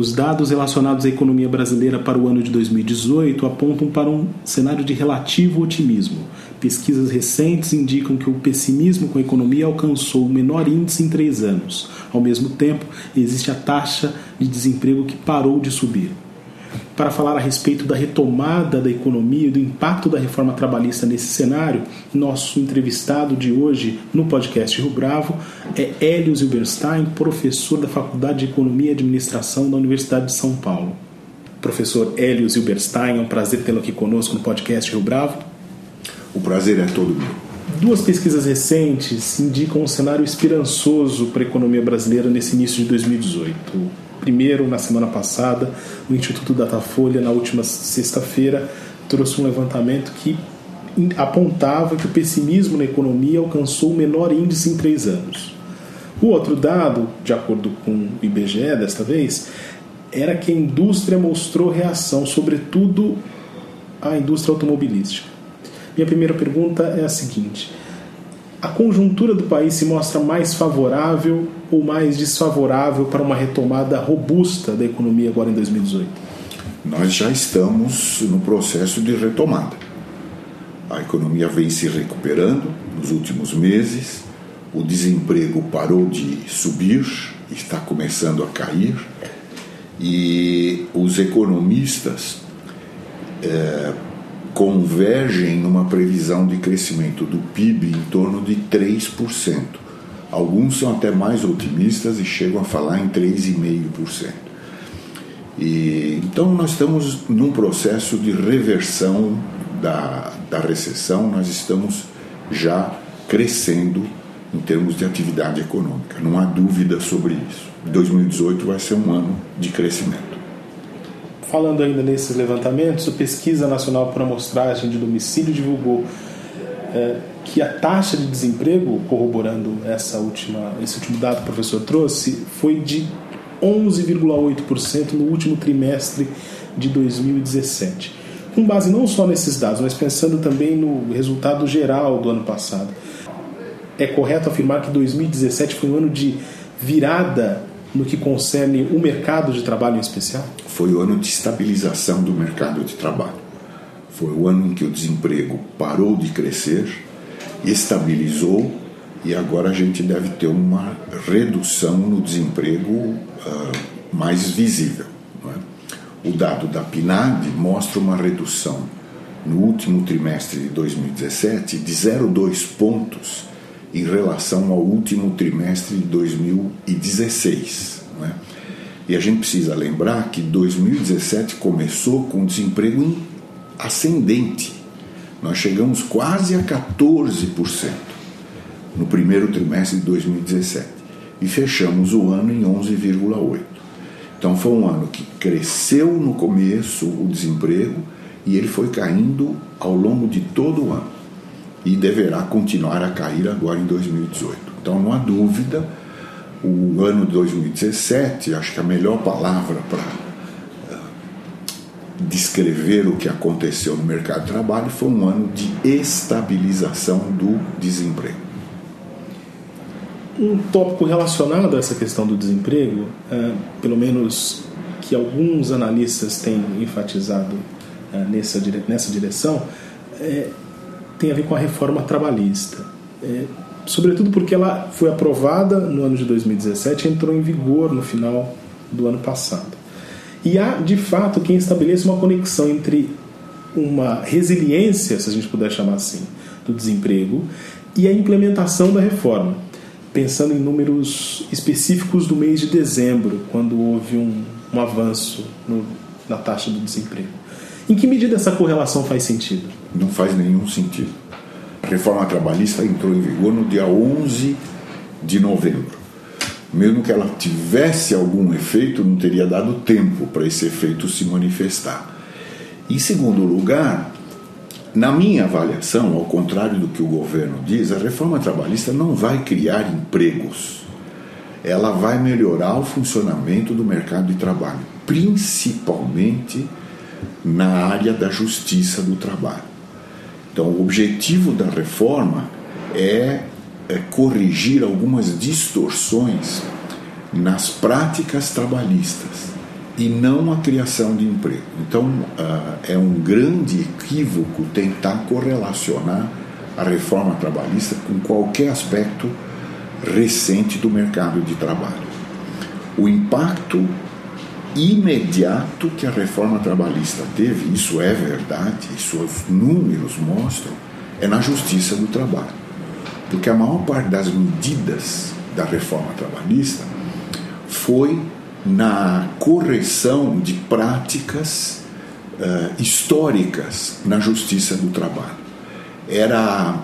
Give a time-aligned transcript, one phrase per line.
[0.00, 4.82] Os dados relacionados à economia brasileira para o ano de 2018 apontam para um cenário
[4.82, 6.20] de relativo otimismo.
[6.58, 11.42] Pesquisas recentes indicam que o pessimismo com a economia alcançou o menor índice em três
[11.42, 11.90] anos.
[12.14, 16.10] Ao mesmo tempo, existe a taxa de desemprego que parou de subir
[16.96, 21.28] para falar a respeito da retomada da economia e do impacto da reforma trabalhista nesse
[21.28, 25.34] cenário, nosso entrevistado de hoje no podcast Rio Bravo
[25.76, 30.94] é Hélio Zilberstein, professor da Faculdade de Economia e Administração da Universidade de São Paulo.
[31.60, 35.38] Professor Hélio Zilberstein, é um prazer tê-lo aqui conosco no podcast Rio Bravo.
[36.34, 37.50] O prazer é todo meu.
[37.80, 44.09] Duas pesquisas recentes indicam um cenário esperançoso para a economia brasileira nesse início de 2018
[44.20, 45.70] Primeiro, na semana passada,
[46.08, 48.70] o Instituto Datafolha, na última sexta-feira,
[49.08, 50.36] trouxe um levantamento que
[51.16, 55.54] apontava que o pessimismo na economia alcançou o menor índice em três anos.
[56.20, 59.48] O outro dado, de acordo com o IBGE desta vez,
[60.12, 63.16] era que a indústria mostrou reação, sobretudo
[64.02, 65.28] a indústria automobilística.
[65.96, 67.72] Minha primeira pergunta é a seguinte:
[68.60, 74.72] a conjuntura do país se mostra mais favorável ou mais desfavorável para uma retomada robusta
[74.72, 76.08] da economia agora em 2018?
[76.84, 79.76] Nós já estamos no processo de retomada.
[80.88, 82.64] A economia vem se recuperando
[82.98, 84.22] nos últimos meses,
[84.74, 87.06] o desemprego parou de subir,
[87.50, 88.96] está começando a cair,
[90.00, 92.38] e os economistas
[93.42, 93.92] é,
[94.54, 99.89] convergem numa previsão de crescimento do PIB em torno de 3%.
[100.30, 104.28] Alguns são até mais otimistas e chegam a falar em 3,5%.
[105.58, 109.36] E, então, nós estamos num processo de reversão
[109.82, 112.04] da, da recessão, nós estamos
[112.50, 112.94] já
[113.28, 114.06] crescendo
[114.52, 117.68] em termos de atividade econômica, não há dúvida sobre isso.
[117.86, 120.38] 2018 vai ser um ano de crescimento.
[121.50, 126.04] Falando ainda nesses levantamentos, a Pesquisa Nacional por Amostragem de Domicílio divulgou
[126.94, 127.18] é,
[127.52, 132.44] que a taxa de desemprego, corroborando essa última, esse último dado que o professor trouxe,
[132.60, 133.08] foi de
[133.60, 136.28] 11,8% no último trimestre
[136.78, 138.14] de 2017.
[138.54, 142.88] Com base não só nesses dados, mas pensando também no resultado geral do ano passado.
[143.98, 146.36] É correto afirmar que 2017 foi um ano de
[146.80, 147.62] virada
[147.92, 150.44] no que concerne o mercado de trabalho em especial?
[150.68, 153.40] Foi o ano de estabilização do mercado de trabalho.
[154.10, 157.09] Foi o ano em que o desemprego parou de crescer,
[157.64, 158.80] estabilizou
[159.24, 160.96] e agora a gente deve ter uma
[161.26, 163.72] redução no desemprego uh,
[164.12, 165.06] mais visível.
[165.46, 166.28] É?
[166.28, 168.82] O dado da PNAD mostra uma redução
[169.44, 173.44] no último trimestre de 2017 de 0,2 pontos
[173.92, 178.00] em relação ao último trimestre de 2016.
[178.22, 178.30] É?
[179.08, 183.18] E a gente precisa lembrar que 2017 começou com desemprego
[183.78, 184.79] ascendente.
[185.42, 187.90] Nós chegamos quase a 14%
[188.96, 190.86] no primeiro trimestre de 2017
[191.40, 193.60] e fechamos o ano em 11,8%.
[194.38, 198.02] Então foi um ano que cresceu no começo o desemprego
[198.46, 201.08] e ele foi caindo ao longo de todo o ano
[201.84, 204.56] e deverá continuar a cair agora em 2018.
[204.80, 205.86] Então não há dúvida,
[206.62, 210.29] o ano de 2017, acho que a melhor palavra para
[212.20, 218.38] descrever o que aconteceu no mercado de trabalho foi um ano de estabilização do desemprego.
[220.38, 224.62] Um tópico relacionado a essa questão do desemprego, uh, pelo menos
[225.02, 227.54] que alguns analistas têm enfatizado
[228.12, 229.62] uh, nessa, dire nessa direção,
[230.20, 230.48] é
[231.20, 232.78] tem a ver com a reforma trabalhista.
[233.22, 233.44] É,
[233.84, 238.56] sobretudo porque ela foi aprovada no ano de 2017 e entrou em vigor no final
[238.90, 239.79] do ano passado.
[240.44, 243.10] E há, de fato, quem estabeleça uma conexão entre
[243.76, 246.22] uma resiliência, se a gente puder chamar assim,
[246.66, 247.44] do desemprego
[247.96, 249.56] e a implementação da reforma,
[250.12, 254.42] pensando em números específicos do mês de dezembro, quando houve um,
[254.72, 255.84] um avanço no,
[256.28, 257.28] na taxa do desemprego.
[257.88, 259.68] Em que medida essa correlação faz sentido?
[259.94, 261.10] Não faz nenhum sentido.
[261.82, 264.56] A reforma trabalhista entrou em vigor no dia 11
[265.22, 265.99] de novembro.
[266.72, 272.16] Mesmo que ela tivesse algum efeito, não teria dado tempo para esse efeito se manifestar.
[272.88, 274.12] Em segundo lugar,
[274.94, 279.44] na minha avaliação, ao contrário do que o governo diz, a reforma trabalhista não vai
[279.44, 280.80] criar empregos.
[281.62, 286.66] Ela vai melhorar o funcionamento do mercado de trabalho, principalmente
[287.44, 289.62] na área da justiça do trabalho.
[290.52, 292.50] Então, o objetivo da reforma
[292.94, 293.40] é,
[293.98, 296.62] corrigir algumas distorções
[297.32, 299.50] nas práticas trabalhistas
[299.96, 301.62] e não a criação de emprego.
[301.80, 306.26] Então, uh, é um grande equívoco tentar correlacionar
[306.76, 309.30] a reforma trabalhista com qualquer aspecto
[310.02, 312.08] recente do mercado de trabalho.
[312.96, 313.86] O impacto
[314.74, 320.72] imediato que a reforma trabalhista teve, isso é verdade, isso os números mostram,
[321.20, 322.59] é na justiça do trabalho.
[323.30, 326.84] Porque a maior parte das medidas da reforma trabalhista
[327.68, 328.20] foi
[328.66, 331.82] na correção de práticas
[332.38, 335.38] uh, históricas na justiça do trabalho.
[336.08, 336.78] Era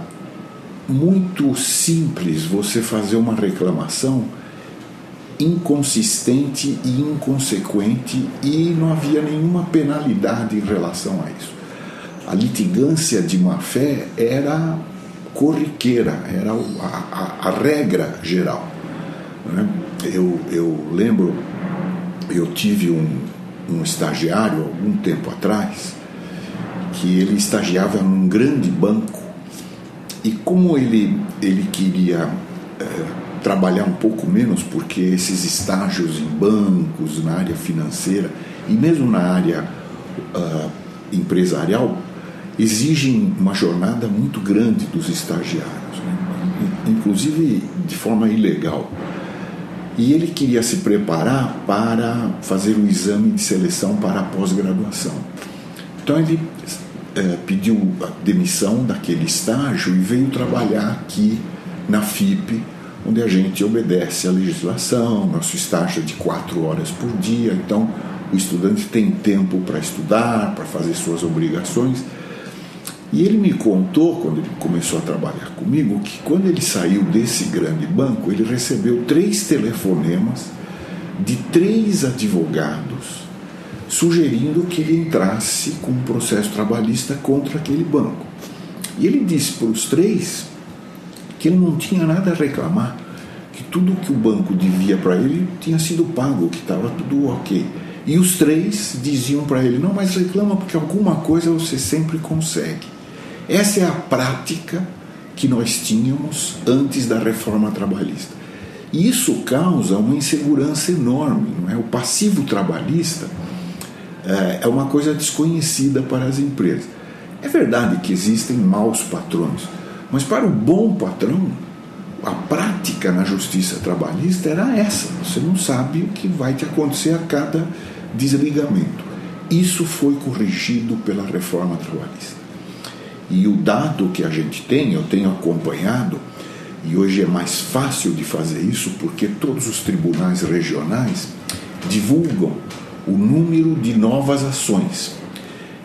[0.89, 4.25] muito simples você fazer uma reclamação
[5.39, 11.53] inconsistente e inconsequente e não havia nenhuma penalidade em relação a isso.
[12.27, 14.79] A litigância de má fé era
[15.37, 18.67] corriqueira, era a, a, a regra geral.
[19.45, 19.69] Né?
[20.05, 21.35] Eu, eu lembro,
[22.31, 23.07] eu tive um,
[23.71, 25.95] um estagiário algum tempo atrás
[26.95, 29.23] que ele estagiava num grande banco
[30.25, 32.29] e como ele, ele queria
[32.81, 32.85] é,
[33.43, 38.31] trabalhar um pouco menos, porque esses estágios em bancos, na área financeira
[38.69, 39.69] e mesmo na área
[40.35, 40.71] uh,
[41.13, 41.97] empresarial
[42.59, 46.69] exigem uma jornada muito grande dos estagiários, né?
[46.89, 48.91] inclusive de forma ilegal.
[49.99, 55.15] E ele queria se preparar para fazer o exame de seleção para a pós-graduação.
[56.03, 56.39] Então ele
[57.15, 61.39] é, pediu a demissão daquele estágio e veio trabalhar aqui
[61.89, 62.63] na FIP,
[63.07, 67.89] onde a gente obedece à legislação, nosso estágio é de quatro horas por dia, então
[68.33, 72.05] o estudante tem tempo para estudar, para fazer suas obrigações.
[73.13, 77.45] E ele me contou, quando ele começou a trabalhar comigo, que quando ele saiu desse
[77.45, 80.47] grande banco, ele recebeu três telefonemas
[81.25, 83.27] de três advogados
[83.89, 88.27] sugerindo que ele entrasse com um processo trabalhista contra aquele banco.
[88.99, 90.47] E ele disse para os três
[91.39, 92.97] que ele não tinha nada a reclamar,
[93.53, 97.65] que tudo que o banco devia para ele tinha sido pago, que estava tudo ok.
[98.07, 102.96] E os três diziam para ele: não, mas reclama porque alguma coisa você sempre consegue.
[103.49, 104.87] Essa é a prática
[105.37, 108.35] que nós tínhamos antes da reforma trabalhista.
[108.93, 111.49] E isso causa uma insegurança enorme.
[111.61, 111.77] Não é?
[111.77, 113.27] O passivo trabalhista
[114.25, 116.87] é, é uma coisa desconhecida para as empresas.
[117.43, 119.63] É verdade que existem maus patrões,
[120.11, 121.49] mas para o bom patrão,
[122.25, 127.15] a prática na justiça trabalhista era essa: você não sabe o que vai te acontecer
[127.15, 127.67] a cada
[128.15, 129.05] desligamento.
[129.51, 132.46] Isso foi corrigido pela reforma trabalhista.
[133.31, 136.19] E o dado que a gente tem, eu tenho acompanhado,
[136.85, 141.29] e hoje é mais fácil de fazer isso porque todos os tribunais regionais
[141.89, 142.53] divulgam
[143.07, 145.17] o número de novas ações.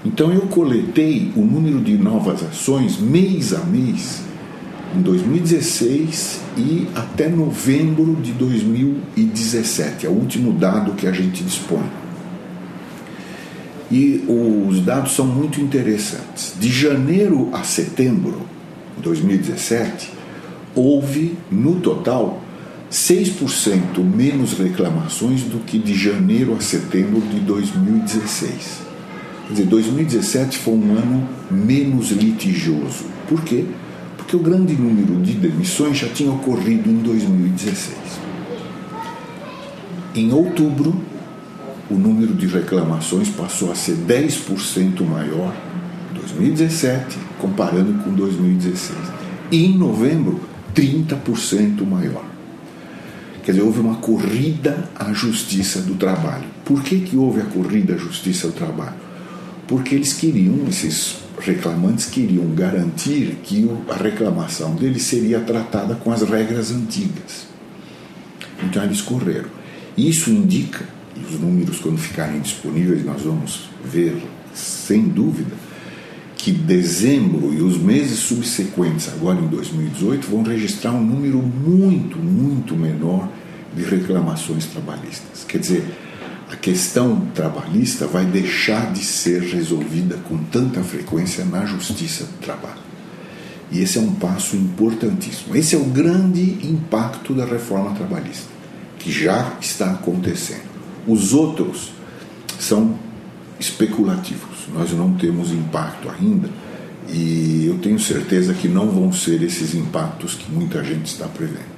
[0.05, 4.21] Então eu coletei o número de novas ações mês a mês
[4.95, 12.00] em 2016 e até novembro de 2017, é o último dado que a gente dispõe.
[13.91, 16.53] E os dados são muito interessantes.
[16.57, 18.41] De janeiro a setembro
[18.95, 20.09] de 2017,
[20.73, 22.41] houve no total
[22.89, 28.81] 6% menos reclamações do que de janeiro a setembro de 2016.
[29.47, 33.05] Quer dizer, 2017 foi um ano menos litigioso.
[33.27, 33.65] Por quê?
[34.17, 37.95] Porque o grande número de demissões já tinha ocorrido em 2016.
[40.15, 40.95] Em outubro,
[41.91, 45.53] o número de reclamações passou a ser 10% maior
[46.11, 48.97] em 2017, comparando com 2016.
[49.51, 50.39] E em novembro,
[50.73, 52.23] 30% maior.
[53.43, 56.45] Quer dizer, houve uma corrida à justiça do trabalho.
[56.63, 58.95] Por que, que houve a corrida à justiça do trabalho?
[59.67, 66.21] Porque eles queriam, esses reclamantes queriam garantir que a reclamação deles seria tratada com as
[66.21, 67.47] regras antigas.
[68.63, 69.49] Então eles correram.
[69.97, 70.85] Isso indica,
[71.19, 74.21] os números quando ficarem disponíveis nós vamos ver
[74.53, 75.51] sem dúvida,
[76.35, 82.75] que dezembro e os meses subsequentes, agora em 2018, vão registrar um número muito, muito
[82.75, 83.29] menor
[83.75, 85.45] de reclamações trabalhistas.
[85.47, 85.85] Quer dizer,
[86.51, 92.81] a questão trabalhista vai deixar de ser resolvida com tanta frequência na justiça do trabalho.
[93.71, 95.55] E esse é um passo importantíssimo.
[95.55, 98.49] Esse é o grande impacto da reforma trabalhista,
[98.99, 100.70] que já está acontecendo.
[101.07, 101.91] Os outros
[102.59, 102.95] são
[103.59, 104.67] especulativos.
[104.73, 106.49] Nós não temos impacto ainda
[107.09, 111.71] e eu tenho certeza que não vão ser esses impactos que muita gente está prevendo.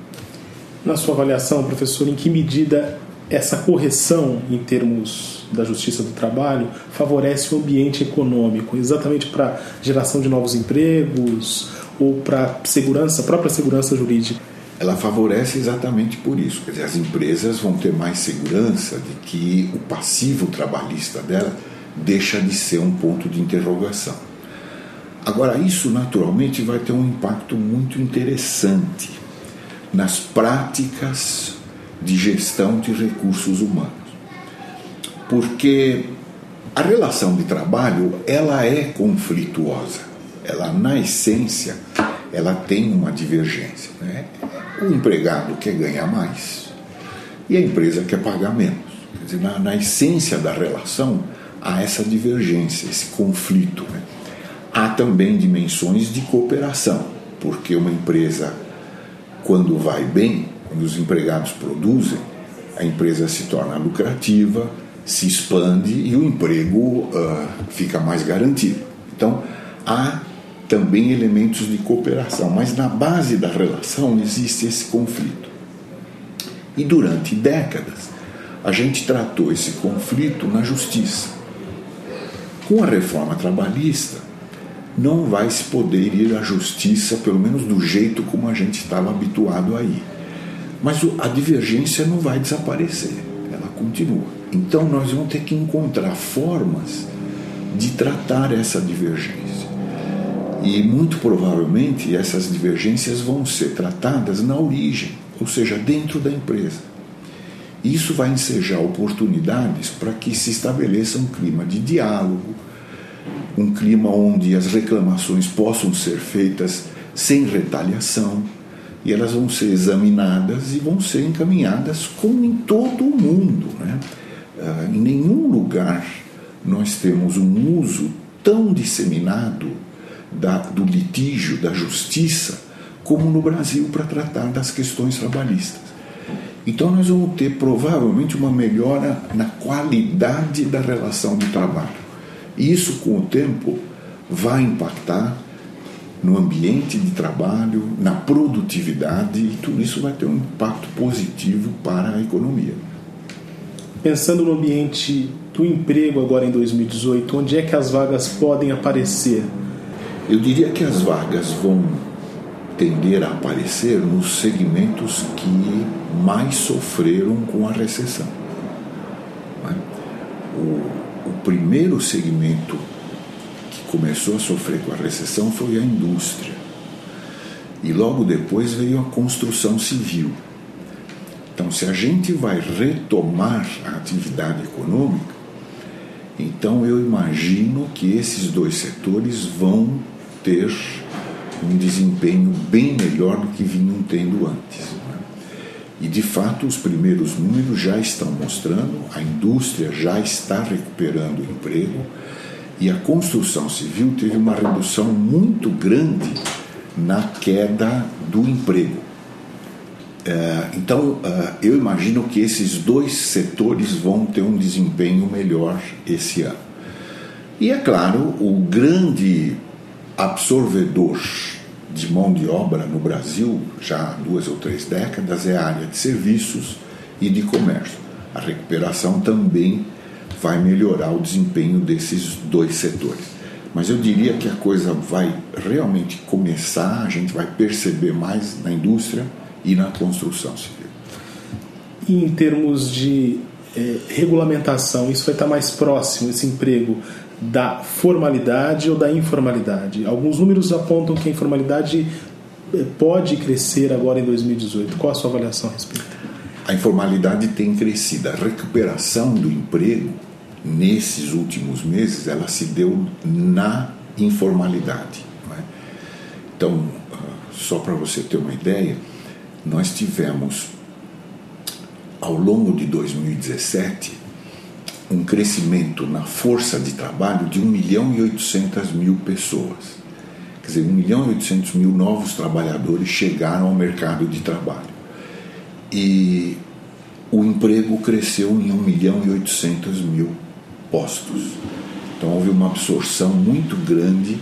[0.86, 3.00] Na sua avaliação, professor, em que medida
[3.30, 10.22] essa correção em termos da justiça do trabalho favorece o ambiente econômico, exatamente para geração
[10.22, 14.40] de novos empregos ou para segurança, própria segurança jurídica?
[14.84, 16.60] Ela favorece exatamente por isso.
[16.66, 21.56] Quer dizer, as empresas vão ter mais segurança de que o passivo trabalhista dela
[21.96, 24.14] deixa de ser um ponto de interrogação.
[25.26, 29.12] Agora, isso naturalmente vai ter um impacto muito interessante
[29.94, 31.54] nas práticas
[32.02, 33.94] de gestão de recursos humanos.
[35.30, 36.08] Porque
[36.76, 40.02] a relação de trabalho, ela é conflituosa.
[40.44, 41.78] Ela na essência,
[42.34, 44.26] ela tem uma divergência, né?
[44.82, 46.70] O empregado quer ganhar mais
[47.50, 48.94] e a empresa quer pagar menos.
[49.20, 51.24] Quer dizer, na, na essência da relação
[51.62, 53.84] há essa divergência, esse conflito.
[53.92, 54.02] Né?
[54.74, 57.06] Há também dimensões de cooperação,
[57.40, 58.54] porque uma empresa,
[59.44, 62.18] quando vai bem, quando os empregados produzem,
[62.76, 64.70] a empresa se torna lucrativa,
[65.06, 68.82] se expande e o emprego uh, fica mais garantido.
[69.16, 69.44] Então,
[69.86, 70.22] há
[70.74, 75.48] também elementos de cooperação, mas na base da relação existe esse conflito.
[76.76, 78.10] E durante décadas,
[78.64, 81.30] a gente tratou esse conflito na justiça.
[82.68, 84.18] Com a reforma trabalhista,
[84.98, 89.12] não vai se poder ir à justiça, pelo menos do jeito como a gente estava
[89.12, 90.02] habituado a ir.
[90.82, 93.14] Mas a divergência não vai desaparecer,
[93.52, 94.26] ela continua.
[94.52, 97.06] Então nós vamos ter que encontrar formas
[97.78, 99.73] de tratar essa divergência.
[100.64, 106.80] E muito provavelmente essas divergências vão ser tratadas na origem, ou seja, dentro da empresa.
[107.84, 112.56] Isso vai ensejar oportunidades para que se estabeleça um clima de diálogo,
[113.58, 118.42] um clima onde as reclamações possam ser feitas sem retaliação
[119.06, 123.68] e elas vão ser examinadas e vão ser encaminhadas como em todo o mundo.
[123.80, 124.00] Né?
[124.60, 126.06] Ah, em nenhum lugar
[126.66, 128.10] nós temos um uso
[128.42, 129.68] tão disseminado
[130.40, 132.62] da, do litígio, da justiça,
[133.04, 135.82] como no Brasil para tratar das questões trabalhistas.
[136.66, 141.90] Então, nós vamos ter provavelmente uma melhora na qualidade da relação de trabalho.
[142.58, 143.78] Isso, com o tempo,
[144.30, 145.36] vai impactar
[146.24, 152.16] no ambiente de trabalho, na produtividade, e tudo isso vai ter um impacto positivo para
[152.16, 152.74] a economia.
[154.02, 159.44] Pensando no ambiente do emprego agora em 2018, onde é que as vagas podem aparecer?
[160.30, 161.84] Eu diria que as vagas vão
[162.78, 165.86] tender a aparecer nos segmentos que
[166.24, 168.28] mais sofreram com a recessão.
[169.66, 169.74] É?
[170.58, 172.78] O, o primeiro segmento
[173.70, 176.54] que começou a sofrer com a recessão foi a indústria.
[177.84, 180.32] E logo depois veio a construção civil.
[181.54, 185.34] Então, se a gente vai retomar a atividade econômica,
[186.40, 190.00] então eu imagino que esses dois setores vão
[190.44, 190.72] ter
[191.64, 194.92] um desempenho bem melhor do que vinham tendo antes.
[194.92, 195.18] Né?
[196.02, 201.44] E de fato, os primeiros números já estão mostrando, a indústria já está recuperando o
[201.44, 202.06] emprego
[202.80, 206.34] e a construção civil teve uma redução muito grande
[206.98, 208.98] na queda do emprego.
[210.26, 216.44] É, então, é, eu imagino que esses dois setores vão ter um desempenho melhor esse
[216.44, 216.64] ano.
[217.60, 219.56] E é claro, o grande
[220.18, 221.20] absorvedor
[221.94, 225.88] de mão de obra no Brasil, já há duas ou três décadas, é a área
[225.88, 226.78] de serviços
[227.22, 227.98] e de comércio.
[228.34, 229.86] A recuperação também
[230.42, 233.34] vai melhorar o desempenho desses dois setores.
[233.74, 238.72] Mas eu diria que a coisa vai realmente começar, a gente vai perceber mais na
[238.72, 239.26] indústria
[239.64, 240.88] e na construção civil.
[242.08, 243.40] E em termos de
[243.76, 246.98] eh, regulamentação, isso vai estar mais próximo, esse emprego,
[247.42, 250.06] da formalidade ou da informalidade.
[250.06, 252.08] Alguns números apontam que a informalidade
[252.74, 254.98] eh, pode crescer agora em 2018.
[254.98, 256.06] Qual a sua avaliação a respeito?
[256.68, 258.30] A informalidade tem crescido.
[258.30, 260.10] A recuperação do emprego
[260.64, 265.26] nesses últimos meses ela se deu na informalidade.
[265.52, 265.62] É?
[266.56, 267.18] Então, ah,
[267.52, 268.96] só para você ter uma ideia,
[269.66, 270.68] nós tivemos
[272.22, 274.23] ao longo de 2017
[275.14, 280.02] um crescimento na força de trabalho de 1 milhão e 800 mil pessoas.
[280.62, 284.94] Quer dizer, 1 milhão e 800 mil novos trabalhadores chegaram ao mercado de trabalho.
[285.92, 286.58] E
[287.32, 290.32] o emprego cresceu em 1 milhão e 800 mil
[290.92, 291.54] postos.
[292.18, 294.38] Então houve uma absorção muito grande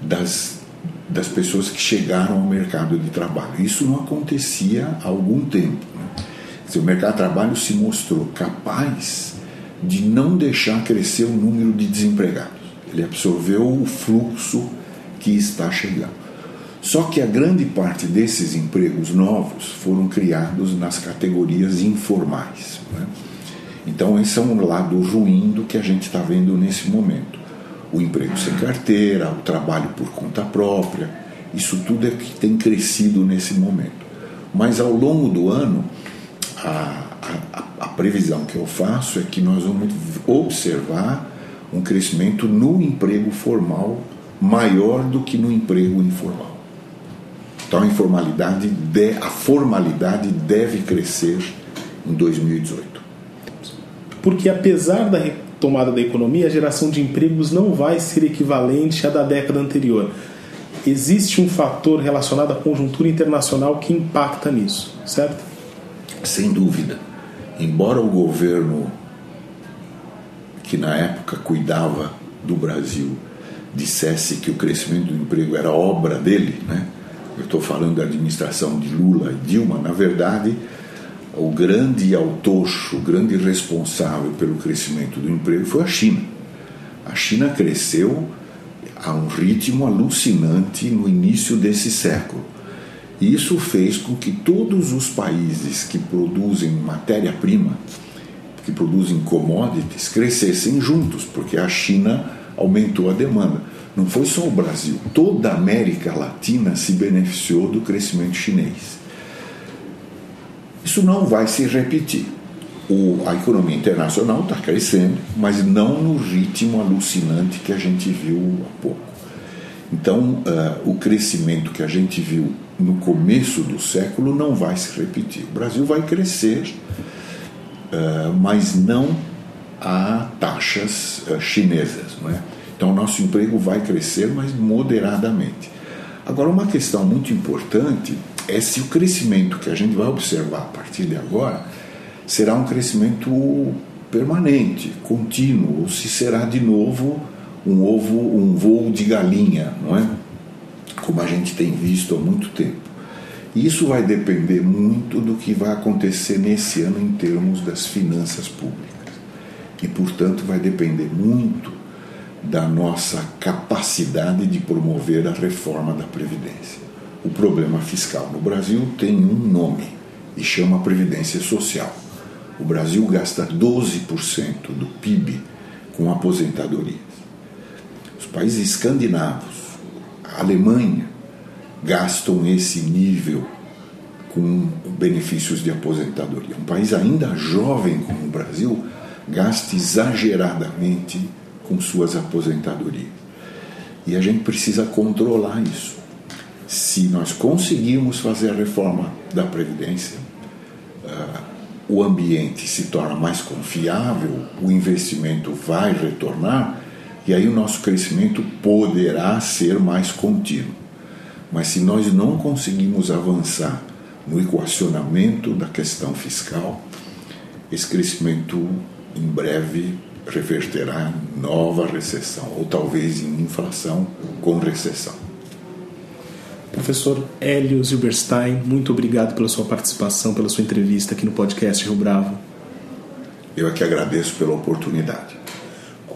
[0.00, 0.60] das,
[1.08, 3.60] das pessoas que chegaram ao mercado de trabalho.
[3.60, 5.84] Isso não acontecia há algum tempo.
[5.94, 6.24] Né?
[6.66, 9.37] Dizer, o mercado de trabalho se mostrou capaz
[9.82, 12.58] de não deixar crescer o número de desempregados.
[12.92, 14.68] Ele absorveu o fluxo
[15.20, 16.28] que está chegando.
[16.80, 22.80] Só que a grande parte desses empregos novos foram criados nas categorias informais.
[22.92, 23.06] Né?
[23.86, 27.38] Então, esse é um lado ruim do que a gente está vendo nesse momento.
[27.92, 31.10] O emprego sem carteira, o trabalho por conta própria,
[31.54, 34.06] isso tudo é que tem crescido nesse momento.
[34.54, 35.84] Mas ao longo do ano,
[36.58, 37.07] a,
[37.98, 39.92] previsão que eu faço é que nós vamos
[40.24, 41.28] observar
[41.74, 43.98] um crescimento no emprego formal
[44.40, 46.56] maior do que no emprego informal.
[47.66, 51.38] Então a informalidade, de, a formalidade deve crescer
[52.06, 53.02] em 2018.
[54.22, 59.10] Porque apesar da retomada da economia, a geração de empregos não vai ser equivalente à
[59.10, 60.12] da década anterior.
[60.86, 65.44] Existe um fator relacionado à conjuntura internacional que impacta nisso, certo?
[66.22, 67.08] Sem dúvida.
[67.58, 68.90] Embora o governo
[70.62, 72.12] que na época cuidava
[72.44, 73.16] do Brasil
[73.74, 76.86] dissesse que o crescimento do emprego era obra dele, né?
[77.36, 80.54] eu estou falando da administração de Lula e Dilma, na verdade,
[81.34, 86.20] o grande autor, o grande responsável pelo crescimento do emprego foi a China.
[87.06, 88.28] A China cresceu
[88.96, 92.44] a um ritmo alucinante no início desse século.
[93.20, 97.76] Isso fez com que todos os países que produzem matéria-prima,
[98.64, 103.62] que produzem commodities, crescessem juntos, porque a China aumentou a demanda.
[103.96, 108.98] Não foi só o Brasil, toda a América Latina se beneficiou do crescimento chinês.
[110.84, 112.26] Isso não vai se repetir.
[112.88, 118.60] O, a economia internacional está crescendo, mas não no ritmo alucinante que a gente viu
[118.64, 119.00] há pouco.
[119.92, 124.98] Então, uh, o crescimento que a gente viu no começo do século não vai se
[124.98, 125.44] repetir.
[125.44, 126.74] O Brasil vai crescer,
[127.92, 129.16] uh, mas não
[129.80, 132.16] a taxas uh, chinesas.
[132.22, 132.40] Não é?
[132.76, 135.70] Então, o nosso emprego vai crescer, mas moderadamente.
[136.24, 140.66] Agora, uma questão muito importante é se o crescimento que a gente vai observar a
[140.66, 141.64] partir de agora
[142.26, 143.74] será um crescimento
[144.10, 147.20] permanente, contínuo, ou se será de novo
[147.66, 150.06] um ovo, um voo de galinha, não é?
[151.08, 152.76] Como a gente tem visto há muito tempo.
[153.56, 159.14] Isso vai depender muito do que vai acontecer nesse ano em termos das finanças públicas.
[159.82, 161.72] E, portanto, vai depender muito
[162.42, 166.82] da nossa capacidade de promover a reforma da Previdência.
[167.24, 169.88] O problema fiscal no Brasil tem um nome
[170.36, 171.90] e chama Previdência Social.
[172.60, 175.40] O Brasil gasta 12% do PIB
[175.96, 176.98] com aposentadorias.
[178.20, 179.57] Os países escandinavos,
[180.38, 181.06] Alemanha,
[181.82, 183.46] gastam esse nível
[184.32, 186.56] com benefícios de aposentadoria.
[186.56, 188.84] Um país ainda jovem como o Brasil
[189.26, 191.20] gasta exageradamente
[191.66, 193.06] com suas aposentadorias.
[194.06, 195.96] E a gente precisa controlar isso.
[196.66, 200.18] Se nós conseguirmos fazer a reforma da Previdência,
[201.04, 201.42] uh,
[201.88, 206.80] o ambiente se torna mais confiável, o investimento vai retornar
[207.28, 210.74] e aí o nosso crescimento poderá ser mais contínuo.
[211.52, 213.82] Mas se nós não conseguimos avançar
[214.26, 216.82] no equacionamento da questão fiscal,
[217.70, 218.66] esse crescimento
[219.14, 219.94] em breve
[220.26, 224.06] reverterá em nova recessão, ou talvez em inflação
[224.40, 225.14] com recessão.
[226.72, 231.94] Professor Hélio Zilberstein, muito obrigado pela sua participação, pela sua entrevista aqui no podcast Rio
[231.94, 232.38] Bravo.
[233.54, 235.37] Eu é que agradeço pela oportunidade.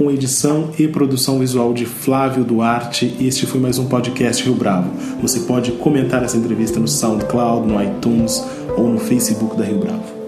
[0.03, 4.91] Com edição e produção visual de Flávio Duarte, este foi mais um podcast Rio Bravo.
[5.21, 8.45] Você pode comentar essa entrevista no SoundCloud, no iTunes
[8.77, 10.21] ou no Facebook da Rio Bravo.